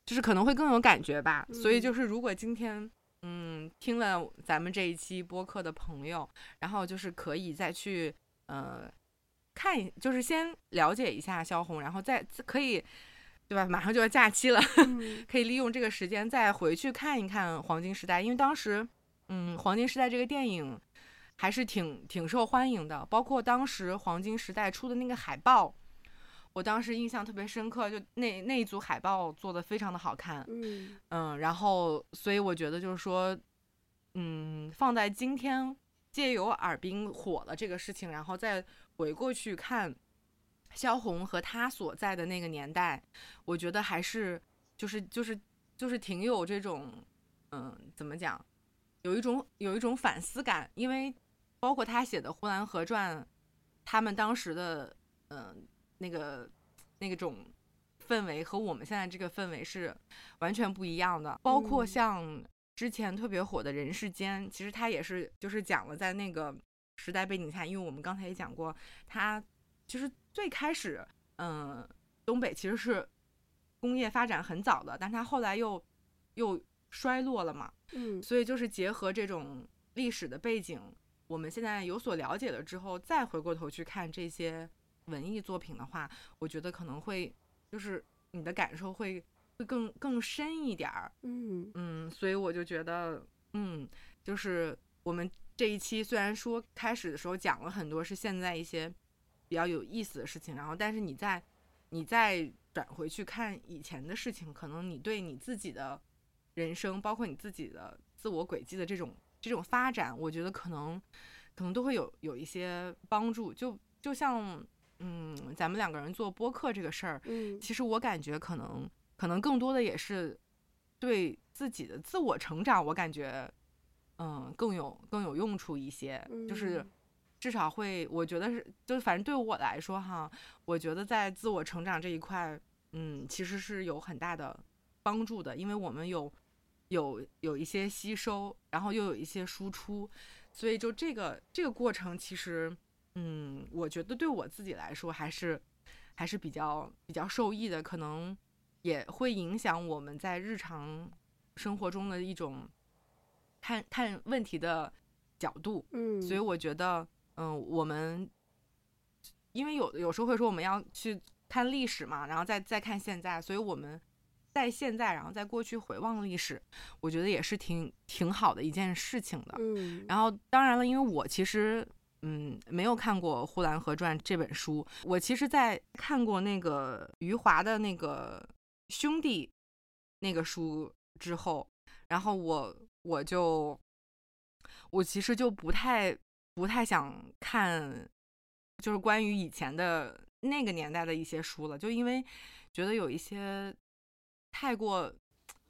[0.03, 1.45] 就是可能会更有感觉吧。
[1.47, 2.89] 嗯，所以就是如果今天
[3.21, 6.27] 嗯听了咱们这一期播客的朋友，
[6.61, 8.11] 然后就是可以再去。
[8.51, 8.91] 呃，
[9.53, 12.83] 看就是先了解一下萧红，然后再可以，
[13.47, 13.65] 对吧？
[13.65, 18.85] 马上就要假期了， 嗯、可以利用这个时间再回去看一看《黄金时代》，因为当时，
[19.29, 20.77] 嗯，《黄金时代》这个电影
[21.37, 25.73] 还是挺挺受欢迎的，包括当时《黄金时代》出的那个海报，
[26.51, 30.97] 我当时印象特别深刻，就那那一组海报做的非常的好看，嗯。
[31.07, 33.37] 嗯，然后所以我觉得就是说，
[34.15, 35.73] 嗯，放在今天
[36.11, 38.63] 借由尔冰火了这个事情，然后再
[38.97, 39.95] 回过去看
[40.73, 43.01] 萧红和他所在的那个年代，
[43.45, 44.41] 我觉得还是
[44.75, 45.39] 就是就是
[45.77, 46.91] 就是挺有这种，
[47.51, 48.43] 嗯，怎么讲，
[49.03, 51.15] 有一种有一种反思感，因为
[51.59, 53.21] 包括他写的《呼兰河传》，
[53.85, 54.95] 他们当时的
[55.29, 55.65] 嗯
[55.97, 56.49] 那个
[56.99, 57.45] 那个种
[58.05, 59.95] 氛围和我们现在这个氛围是
[60.39, 62.43] 完全不一样的，包括像。
[62.75, 66.55] 之前特别火的人世间，其实它也是就是讲了在那个
[66.95, 69.43] 时代背景下，因为我们刚才也讲过，它
[69.85, 71.05] 其实最开始，
[71.35, 71.87] 嗯，
[72.25, 73.07] 东北其实是
[73.79, 75.83] 工业发展很早的，但它后来又
[76.35, 80.81] 又衰落了嘛，嗯，所以就是结合这种历史的背景，
[81.27, 84.67] 我们现在有所了解了之后，再回过头去看这些
[85.05, 87.35] 文艺作品的话，我觉得可能会
[87.71, 89.23] 就是你的感受会。
[89.61, 93.87] 会更更深一点儿，嗯嗯，所以我就觉得，嗯，
[94.23, 98.91] 就是我们这一期虽然说开始的时候讲了很多是现在一些
[99.47, 101.41] 比较有意思的事情，然后但是你再
[101.89, 106.01] 你再转回去看以前的事情，可能你对你自己的
[106.55, 110.99] 人生，包括你自己的自我轨迹的这种这种发展，我觉得可能
[111.53, 113.53] 可能都会有有一些帮助。
[113.53, 114.65] 就就像，
[114.99, 118.89] 嗯，咱们两个人做播客这个事儿，嗯，其实我感觉可能。
[119.21, 120.35] 可能更多的也是
[120.97, 123.47] 对自己的自我成长，我感觉，
[124.17, 126.27] 嗯，更有更有用处一些。
[126.49, 126.83] 就是
[127.39, 130.27] 至少会，我觉得是，就是反正对我来说哈，
[130.65, 132.59] 我觉得在自我成长这一块，
[132.93, 134.59] 嗯，其实是有很大的
[135.03, 136.33] 帮助的，因为我们有
[136.87, 140.09] 有有一些吸收，然后又有一些输出，
[140.51, 142.75] 所以就这个这个过程，其实，
[143.13, 145.61] 嗯，我觉得对我自己来说还是
[146.15, 148.35] 还是比较比较受益的，可能。
[148.81, 151.09] 也会影响我们在日常
[151.55, 152.67] 生活中的一种
[153.59, 154.91] 看看问题的
[155.37, 158.27] 角度，嗯，所以我觉得，嗯，我们
[159.51, 164.01] 因为有有时候会说我们要去看历史嘛，然后再再看现在，所以我们
[164.51, 166.59] 在现在，然后在过去回望历史，
[167.01, 171.87] 我觉得也是挺挺好的一件事情的，嗯，然后当然了，因为我其实
[172.23, 178.43] 嗯没有看过《呼兰河传》这本书，我其实在看过那个余华的那个。
[178.91, 179.49] 兄弟，
[180.19, 181.65] 那个书之后，
[182.09, 183.79] 然后我我就
[184.89, 186.15] 我其实就不太
[186.53, 188.07] 不太想看，
[188.83, 192.23] 就是关于以前的那个年代的一些书了，就因为
[192.73, 193.73] 觉得有一些
[194.51, 195.11] 太过，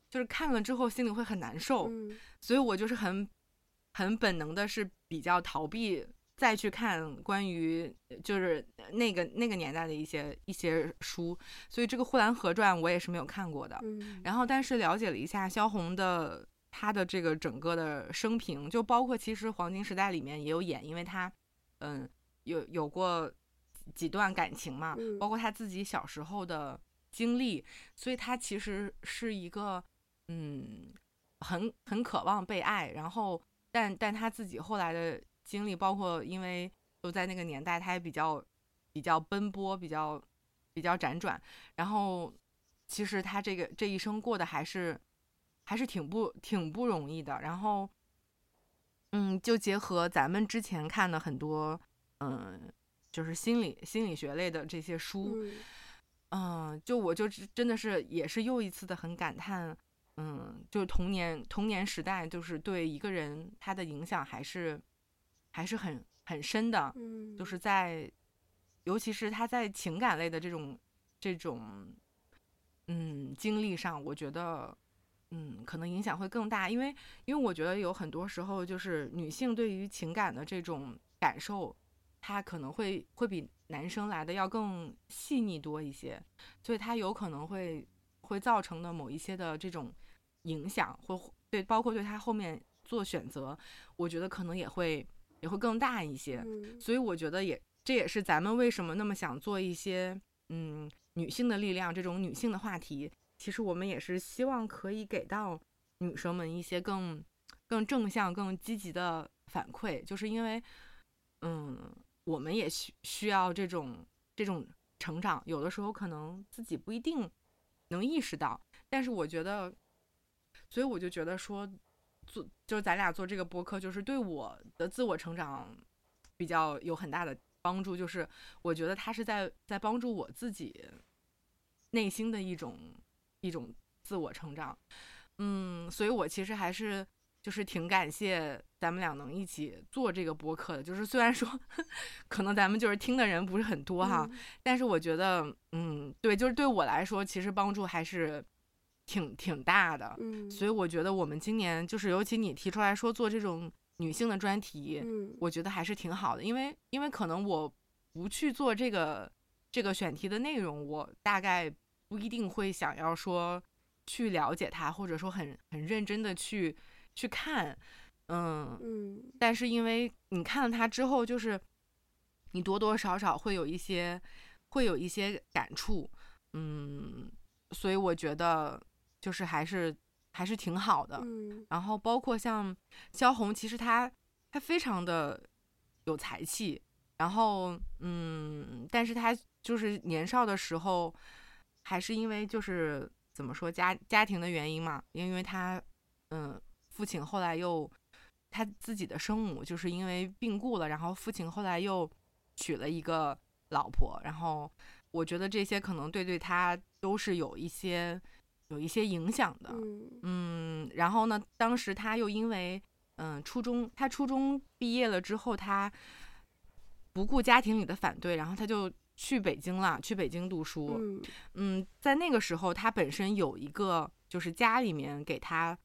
[0.10, 3.29] 就是看了之后心里会很难受，嗯，所以我就是很
[3.93, 6.05] 很本能的是比较逃避。
[6.41, 11.38] 再去看关于就是那个那个年代的一些一些书，
[11.69, 13.80] 所以这个《呼兰河传》我也是没有看过的。
[14.23, 21.32] 然后，但是了解了一下萧红的她的这个整个的生平，就包括其实黄金时代里面也有演，因为她
[21.77, 22.10] 嗯
[22.45, 23.32] 有有过
[23.93, 26.80] 几段感情嘛，包括她自己小时候的
[27.12, 27.63] 经历，
[27.95, 29.84] 所以她其实是一个
[30.30, 30.91] 嗯
[31.41, 33.39] 很很渴望被爱，然后
[33.71, 35.21] 但但她自己后来的。
[35.52, 36.72] 经历包括，因为
[37.04, 38.42] 就在那个年代，他也比较
[38.94, 40.24] 比较奔波，比较
[40.72, 41.40] 比较辗转。
[41.76, 42.34] 然后，
[42.88, 44.98] 其实他这个这一生过得还是
[45.66, 47.42] 还是挺不挺不容易的。
[47.42, 47.90] 然后，
[49.12, 51.78] 嗯，就结合咱们之前看的很多，
[52.20, 52.72] 嗯，
[53.12, 55.36] 就是心理心理学类的这些书，
[56.30, 59.78] 嗯，就我就真的是也是又一次的很感叹，
[60.16, 64.82] 嗯，就童年童年时代，就是对一个人他的影响还是。
[65.52, 68.10] 还是很很深的，嗯，就是在，
[68.86, 70.80] 尤其是他在情感类的这种
[71.20, 71.94] 这种，
[72.88, 74.76] 嗯，经历上，我觉得，
[75.32, 81.76] 嗯，可能影响会更大，因为因为我觉得有很多时候，就是女性对于情感的这种感受，
[82.22, 86.22] 她可能会会比男生来的要更细腻多一些，
[86.64, 87.86] 所以她有可能会
[88.22, 89.94] 会造成的某一些的这种
[90.44, 93.58] 影响，或对，包括对她后面做选择，
[93.98, 95.06] 我觉得可能也会。
[95.41, 96.45] 也会更大一些，
[96.80, 103.12] 所以我觉得也这也是咱们为什么那么想做一些嗯女性的力量这种女性的话题。
[103.38, 105.60] 其实我们也是希望可以给到
[105.97, 107.23] 女生们一些更
[107.65, 110.62] 更正向、更积极的反馈，就是因为
[111.41, 111.91] 嗯
[112.23, 114.67] 我们也需需要这种这种
[114.99, 117.27] 成长，有的时候可能自己不一定
[117.88, 119.73] 能意识到，但是我觉得，
[120.69, 121.67] 所以我就觉得说。
[122.67, 125.75] 就是咱俩做这个播客，就是对我的自我成长
[126.38, 128.27] 比较有很大的帮助，就是
[128.62, 130.89] 我觉得他是在在帮助我自己
[131.91, 132.77] 内心的一种
[133.41, 134.77] 一种自我成长。
[135.39, 137.05] 嗯，所以我其实还是
[137.41, 140.84] 就是挺感谢咱们俩能一起做这个播客的。
[140.84, 141.60] 就是虽然说
[142.29, 148.43] 可能咱们就是听的人不是很多哈，嗯、但是我觉得，嗯，对，就是对我来说，其实帮助还是
[149.12, 150.15] 挺挺大的。
[150.19, 157.71] 嗯，所以我觉得我们今年就是，尤其你提出来说做这种女性的专题，嗯，我觉得还是挺好的，因为因为可能我
[158.13, 159.30] 不去做这个
[159.71, 161.69] 这个选题的内容，我大概
[162.08, 163.62] 不一定会想要说。
[164.08, 166.76] 去了解它，或者说很很认真的去
[167.15, 167.78] 去看，
[168.28, 171.58] 嗯嗯，但是因为你看了它之后，就是
[172.52, 174.19] 你多多少少会有一些
[174.69, 176.10] 会有一些感触，
[176.54, 177.32] 嗯，
[177.71, 178.82] 所以我觉得
[179.21, 179.95] 就是还是
[180.34, 181.21] 还是挺好的。
[181.23, 182.75] 嗯，然后包括像
[183.13, 184.12] 萧红，其实她
[184.51, 185.41] 她非常的
[186.05, 186.81] 有才气，
[187.19, 191.13] 然后嗯，但是她就是年少的时候，
[191.84, 193.10] 还是因为就是。
[193.34, 195.01] 怎么说家家庭的原因嘛？
[195.13, 195.81] 因为她，
[196.31, 197.89] 嗯，父亲后来又
[198.51, 202.07] 她自己的生母就是因为病故了，然后父亲后来又
[202.57, 203.36] 娶了一个
[203.69, 204.69] 老婆，然后
[205.12, 208.21] 我觉得这些可能对对他都是有一些
[208.71, 209.69] 有一些影响的，
[210.23, 212.81] 嗯，然后呢，当时他又因为
[213.17, 215.91] 嗯初中他初中毕业了之后，他
[217.13, 218.91] 不顾家庭里的反对，然后他就。
[219.17, 220.95] 去北京了，去北京读书。
[220.97, 221.21] 嗯，
[221.53, 225.77] 嗯，在那个时候，他本身有一个，就是家里面给他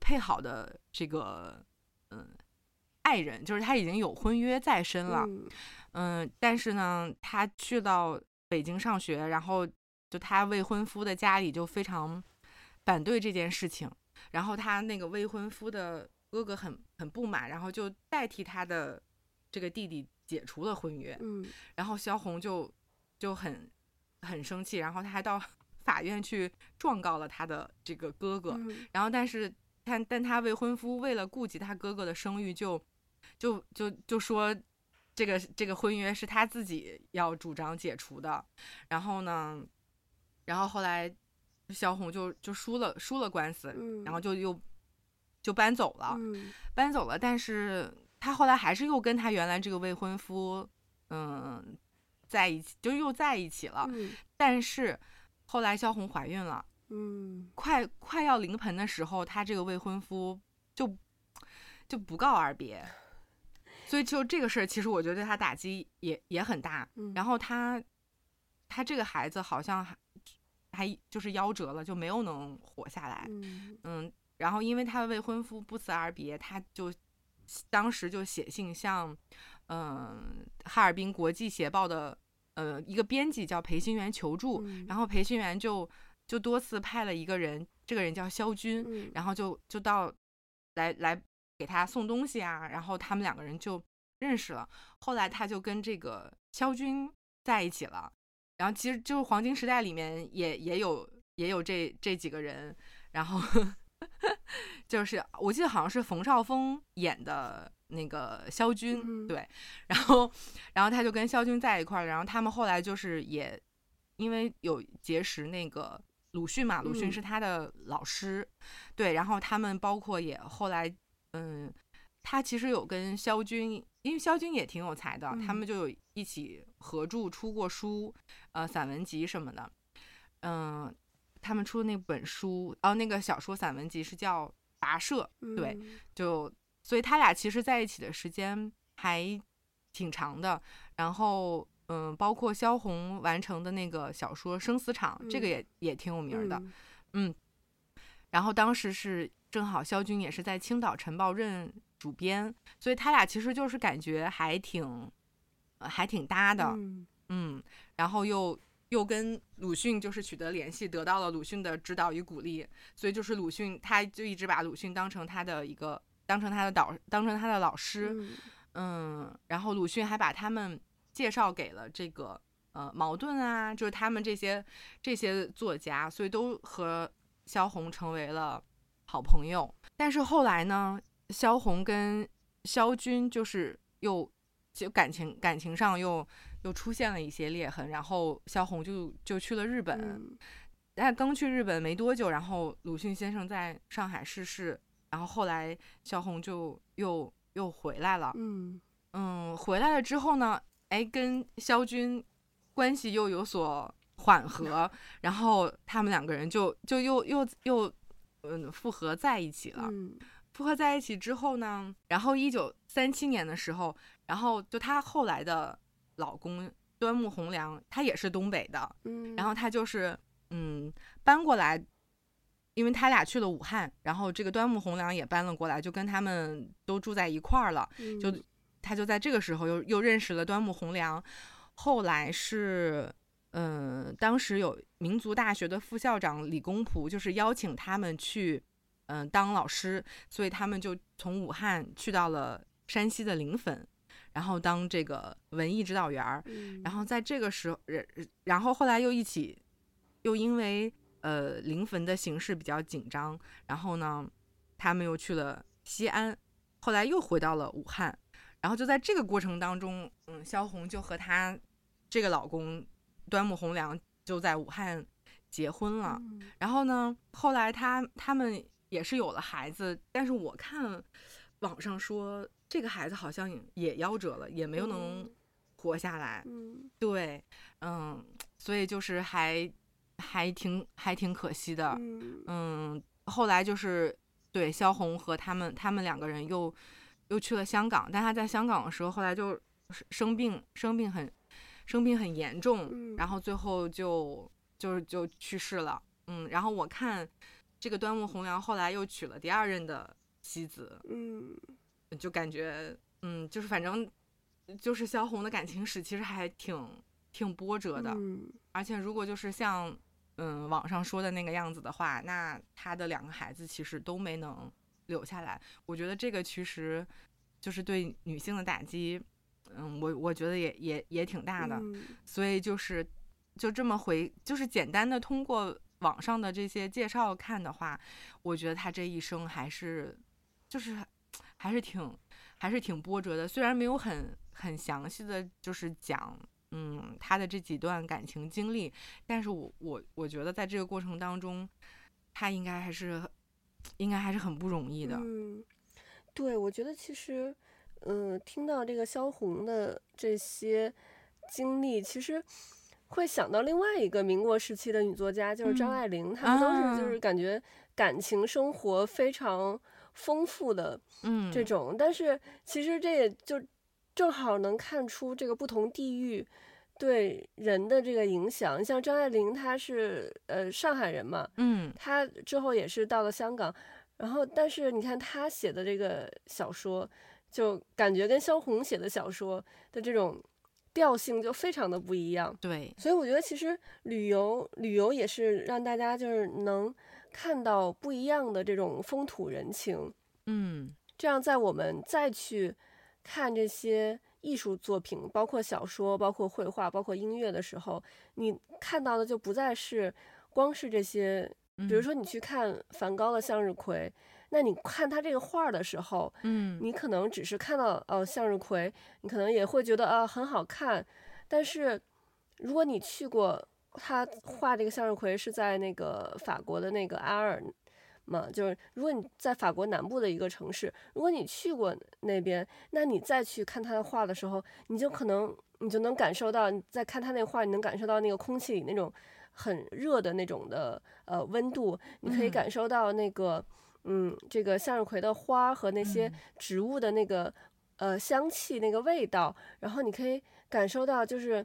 [0.00, 1.62] 配好的这个，
[2.10, 2.26] 嗯，
[3.02, 5.26] 爱人，就是他已经有婚约在身了。
[5.26, 5.48] 嗯，
[5.92, 9.68] 嗯，但是呢，他去到北京上学，然后
[10.10, 12.22] 就他未婚夫的家里就非常
[12.84, 13.90] 反对这件事情，
[14.32, 19.02] 然后他那个未婚夫的哥哥很很不满，然后就代替他的
[19.50, 20.06] 这个弟弟。
[20.30, 21.44] 解除了婚约，嗯，
[21.74, 22.72] 然后萧红就
[23.18, 23.68] 就很
[24.22, 25.42] 很生气，然后他还到
[25.82, 32.80] 法院去状告了他的这个哥哥，嗯，然后但是但但他未婚夫为了顾及他哥哥的声誉就，
[33.38, 34.54] 就就就就说
[35.16, 38.44] 这个这个婚约是他自己要主张解除的，
[38.90, 39.60] 然后呢，
[40.50, 41.08] 然后后来
[41.70, 44.60] 萧红就就输了输了官司，嗯，然后就又
[45.40, 47.92] 就搬走了，嗯，搬走了，但是。
[48.22, 50.68] 她后来还是又跟她原来这个未婚夫，
[51.08, 51.74] 嗯，
[52.28, 53.86] 在一起，就又在一起了。
[53.88, 55.00] 嗯，但是
[55.46, 60.38] 后来萧红怀孕了，嗯，快快要临盆的时候，她这个未婚夫
[60.74, 60.94] 就
[61.88, 62.86] 就不告而别。
[63.86, 66.86] 所以就这个事儿，其实我觉得对他打击也也很大。
[66.96, 67.82] 嗯，然后他
[68.68, 69.86] 他这个孩子好像
[70.80, 73.26] 还还就是夭折了，就没有能活下来。
[73.28, 76.92] 嗯，嗯，然后因为他的未婚夫不辞而别，他就。
[77.68, 79.16] 当时就写信向，
[79.66, 82.16] 嗯，哈尔滨国际协报的
[82.54, 85.88] 呃一个编辑叫裴新元求助，嗯、然后裴新元就
[86.28, 90.14] 就多次派了一个人，这个人叫肖军，嗯、然后就就到
[90.76, 91.20] 来来
[91.58, 93.82] 给他送东西啊，然后他们两个人就
[94.20, 94.68] 认识了，
[95.00, 97.12] 后来他就跟这个肖军
[97.42, 98.12] 在一起了，
[98.60, 102.76] 然后其实就是黄金时代里面也也有也有这这几个人，
[103.10, 103.40] 然后。
[104.88, 109.46] 就是我记得好像是冯绍峰演的那个萧军，嗯、对，
[109.86, 110.30] 然后
[110.72, 113.60] 然后他就跟萧军在一块儿，然后他们后来就是也
[114.16, 116.00] 因为有结识那个
[116.32, 120.92] 鲁迅嘛，鲁迅是他的老师，嗯、对，然后他们包括也后来，
[121.32, 121.72] 嗯，
[122.22, 128.14] 他其实有跟萧军，因为萧军也挺有才的，嗯、他们就有一起合著出过书，
[128.52, 129.72] 呃，散文集什么的，
[130.40, 130.94] 嗯。
[131.42, 134.46] 他们出的那本书，哦，那个小说散文集是叫
[134.78, 135.22] 《跋涉》，
[135.56, 135.74] 对，
[136.14, 136.52] 就
[136.82, 139.40] 所以他俩其实在一起的时间还
[139.90, 140.60] 挺长的。
[140.96, 146.62] 然后，嗯，包括萧红完成的那个小说《生死场》，这个也也挺有名的，
[147.14, 147.34] 嗯。
[148.32, 155.10] 然后当时是正好萧军也是在《青岛晨报》任主编，所以他俩其实就是感觉还挺，
[155.80, 156.74] 还挺搭的，
[157.28, 157.62] 嗯，
[157.96, 158.58] 然后又。
[158.90, 162.66] 又跟鲁迅就是取得联系，得到了鲁迅的指导与鼓励，
[162.96, 168.32] 所以就是鲁迅，他就一直把鲁迅当成他的一个，当成他的导，当成他的老师，嗯，
[168.72, 170.80] 嗯，然后鲁迅还把他们
[171.12, 172.40] 介绍给了这个
[172.72, 174.64] 呃茅盾啊，就是他们这些
[175.00, 177.08] 这些作家，所以都和
[177.46, 178.60] 萧红成为了
[179.04, 179.72] 好朋友。
[179.96, 182.28] 但是后来呢，萧红跟
[182.64, 184.28] 萧军就是又
[184.72, 186.26] 就感情感情上又。
[186.62, 190.36] 又出现了一些裂痕，然后萧红就就去了日本，嗯、
[190.94, 198.78] 但刚去日本没多久，然后鲁迅先生在上海逝世，然后后来萧红就又又回来了，嗯
[199.14, 200.60] 嗯，回来了之后呢，
[200.90, 202.22] 哎跟萧军
[202.74, 204.90] 关系又有所缓和，
[205.22, 207.90] 然后他们两个人就就又又又
[208.42, 209.88] 嗯复合在一起了。
[209.90, 210.14] 嗯
[210.52, 213.96] 复合在一起之后呢，然后一九三七年的时候，
[214.30, 215.76] 然后就她后来的
[216.14, 216.70] 老公
[217.00, 220.16] 端木蕻良，他也是东北的，嗯，然后他就是
[220.50, 220.92] 嗯
[221.24, 221.82] 搬过来，
[222.74, 228.32] 因为他俩去了武汉，然后这个端木蕻良也搬了过来，就跟他们都住在一块儿了，嗯就
[228.80, 231.20] 他就在这个时候又又认识了端木蕻良，
[231.74, 233.12] 后来是
[233.50, 238.62] 嗯当时有民族大学的副校长李公朴，就是邀请他们去。
[239.12, 243.84] 嗯，当老师，所以他们就从武汉去到了山西的临汾，
[244.32, 246.42] 然后当这个文艺指导员。
[246.46, 247.78] 嗯、然后在这个时候，
[248.44, 249.60] 然后后来又一起，
[250.22, 254.28] 又因为呃临汾的形势比较紧张，然后呢，
[254.76, 256.36] 他们又去了西安，
[256.80, 258.16] 后来又回到了武汉。
[258.60, 261.58] 然后就在这个过程当中，嗯，萧红就和她
[262.08, 262.84] 这个老公
[263.28, 265.04] 端木蕻良就在武汉
[265.48, 266.16] 结婚了。
[266.20, 268.64] 嗯、然后呢，后来他他们。
[268.90, 271.00] 也是有了孩子，但是我看
[271.60, 275.28] 网上说这个孩子好像也夭折了，也没有能
[275.76, 276.42] 活下来。
[276.46, 277.42] 嗯，对，
[277.80, 278.24] 嗯，
[278.58, 279.70] 所以就是还
[280.18, 281.96] 还挺还挺可惜的。
[281.98, 284.14] 嗯，嗯，后来就是
[284.52, 286.72] 对萧红和他们他们两个人又
[287.28, 289.58] 又去了香港，但他在香港的时候后来就
[290.10, 291.32] 生病，生病很
[291.86, 296.00] 生病很严重，然后最后就就就去世了。
[296.26, 297.28] 嗯，然后我看。
[297.82, 300.14] 这个端木蕻良后来又娶了第二任的
[300.50, 301.56] 妻子，嗯，
[302.18, 304.10] 就感觉，嗯，就是反正，
[304.80, 309.96] 就是萧红的感情史其实还挺挺波折的，嗯，而且如果就是像，
[310.38, 314.68] 嗯，网上说的那个样子的话，那他的两个孩子其实都没能
[315.06, 317.06] 留下来，我觉得这个其实
[317.60, 319.22] 就是对女性的打击，
[319.76, 323.06] 嗯，我我觉得也也也挺大的，嗯，所以就是
[323.56, 325.78] 就这么回，就是简单的通过。
[326.00, 328.00] 网上的这些介绍看的话，
[328.40, 330.18] 我觉得他这一生还是，
[330.70, 330.96] 就是
[331.58, 332.16] 还是挺
[332.56, 333.46] 还是挺波折的。
[333.46, 336.38] 虽然没有很很详细的就是讲，
[336.70, 338.90] 嗯，他的这几段感情经历，
[339.26, 341.68] 但是我我我觉得在这个过程当中，
[342.32, 343.22] 他应该还是
[343.98, 345.16] 应该还是很不容易的。
[345.20, 345.62] 嗯，
[346.32, 347.54] 对，我觉得其实，
[348.06, 350.90] 嗯、呃，听到这个萧红的这些
[351.50, 352.42] 经历，其实。
[353.12, 357.60] 会想到另外一个民国时期的女作家，就是张爱玲，她、嗯、们都是就是感觉
[357.92, 359.76] 感情生活非常
[360.14, 361.92] 丰富的，嗯，这种。
[361.92, 363.60] 嗯、但是其实这也就
[364.14, 366.46] 正好能看出这个不同地域
[366.98, 368.84] 对人的这个影响。
[368.84, 373.74] 像张爱玲，她是呃上海人嘛，嗯，她之后也是到了香港，
[374.16, 377.08] 然后但是你看她写的这个小说，
[377.50, 380.42] 就感觉跟萧红写的小说的这种。
[380.92, 386.92] 调性就非常的不一样，对，所以我觉得其实旅游旅游也是让大家就是能
[387.32, 390.12] 看到不一样的这种风土人情，
[390.46, 392.74] 嗯，这样在我们再去
[393.22, 398.02] 看这些艺术作品，包括小说、包括绘画、包括音乐的时候，
[398.34, 400.12] 你看到的就不再是
[400.50, 404.12] 光是这些，比如说你去看梵高的向日葵。
[404.52, 411.06] 那你看他这个画的时候，嗯，你可能只是看到哦向日葵，你可能也会觉得啊很好看，
[411.46, 412.00] 但是
[412.56, 417.62] 如果你去过他画这个向日葵是在那个法国的那个阿尔
[418.24, 429.12] 嘛，就是如果你在法国南部的一个城市，如果你去过那边，那你再去看他的画的时候，你就可能你就能感受到你在看他那画，你能感受到那个空气里那种
[429.52, 433.64] 很热的那种的呃温度，你可以感受到那个。
[434.04, 437.52] 嗯，这个向日葵的花和那些植物的那个、
[437.98, 441.62] 嗯、呃香气、那个味道，然后你可以感受到，就是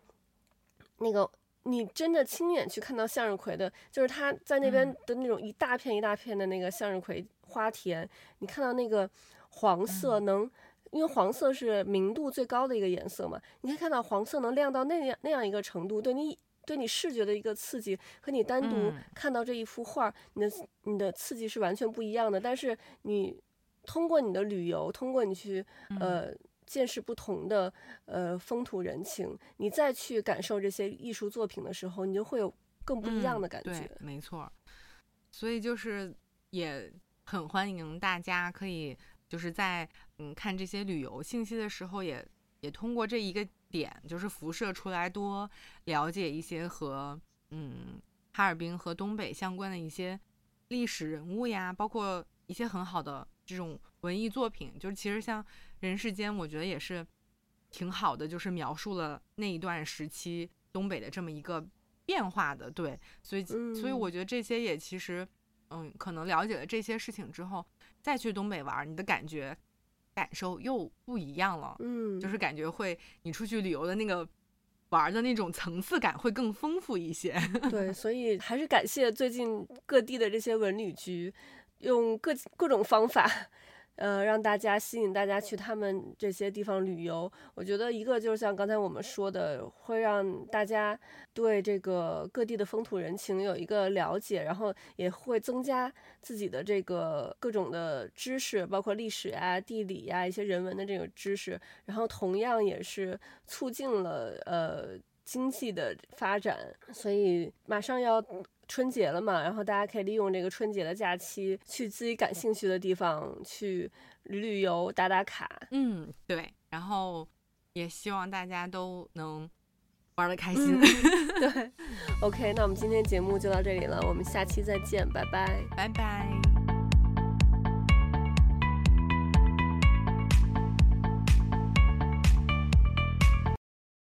[0.98, 1.32] 那个
[1.66, 8.10] 你真的亲眼去看到向日葵的，就是它在那边的那种一大片一大片的那个向日葵花田，嗯、
[8.40, 9.10] 你看到那个
[9.50, 10.52] 黄色能，嗯、
[10.92, 16.38] 因为黄色是明度最高的一个颜色嘛，你可以看到黄色能亮到那样那样一个程度，对你。
[16.68, 20.52] 对你视觉的一个刺激和你单独看到这一幅画，嗯、你的
[20.86, 22.40] 你的刺激是完全不一样的。
[22.40, 23.40] 但是你
[23.84, 25.64] 通过你的旅游，通过你去
[26.00, 26.34] 呃
[26.66, 27.74] 见识不同的
[28.06, 32.54] 呃风土人情，你再去感受这些艺术作品的时候，你就会有
[32.84, 33.72] 更不一样的感觉。
[33.72, 34.52] 嗯、对，没错。
[35.32, 36.16] 所以就是
[36.50, 36.92] 也
[37.24, 38.98] 很欢迎大家可以
[39.28, 39.88] 就是在
[40.18, 42.28] 嗯看这些旅游信息的时候也，也
[42.62, 43.48] 也通过这一个。
[43.68, 45.50] 点就是辐射出来，多
[45.84, 48.00] 了解一些和嗯
[48.32, 50.18] 哈尔滨和东北相关的一些
[50.70, 54.72] 历史人物呀，包括一些很好的这种文艺作品。
[54.80, 55.44] 就是其实像
[55.80, 57.06] 《人世间》，我觉得也是
[57.70, 61.66] 挺好的，就是描述了那一段时期东北的这么一个
[62.06, 62.70] 变化的。
[62.70, 65.28] 对，所以所以我觉得这些也其实，
[65.70, 67.66] 嗯，可能了解了这些事情之后，
[68.02, 69.58] 再去东北玩，你的感觉
[70.14, 71.76] 感受又不一样了。
[71.80, 74.28] 嗯，就是感觉会你出去旅游的那个。
[74.90, 77.36] 玩的那种层次感会更丰富一些。
[77.72, 81.34] 对，所以还是感谢最近各地的这些文旅局，
[81.80, 83.30] 用各各种方法。
[83.96, 91.00] 呃，让大家吸引大家去他们这些地方旅游，我觉得一个就是像刚才我们说的，会让大家
[91.34, 95.92] 对这个各地的风土人情有一个了解，然后也会增加
[96.22, 106.58] 自己的这个各种的知识，包括历史啊、地理呀、一些人文的这个知识，然后同样也是促进了呃经济的发展，
[106.92, 108.24] 所以马上要。
[108.68, 113.92] 春节了嘛，然后大家可以利用这个春节的假期，去自己感兴趣的地方去
[114.24, 115.50] 旅旅游、打打卡。
[115.72, 116.54] 嗯，对。
[116.70, 117.28] 然后
[117.74, 119.50] 也希望大家都能
[120.16, 120.78] 玩得开心。
[120.78, 120.82] 嗯、
[121.40, 121.72] 对
[122.22, 126.65] ，OK，那我们今天节目就到这里了，我们下期再见，拜拜，拜拜。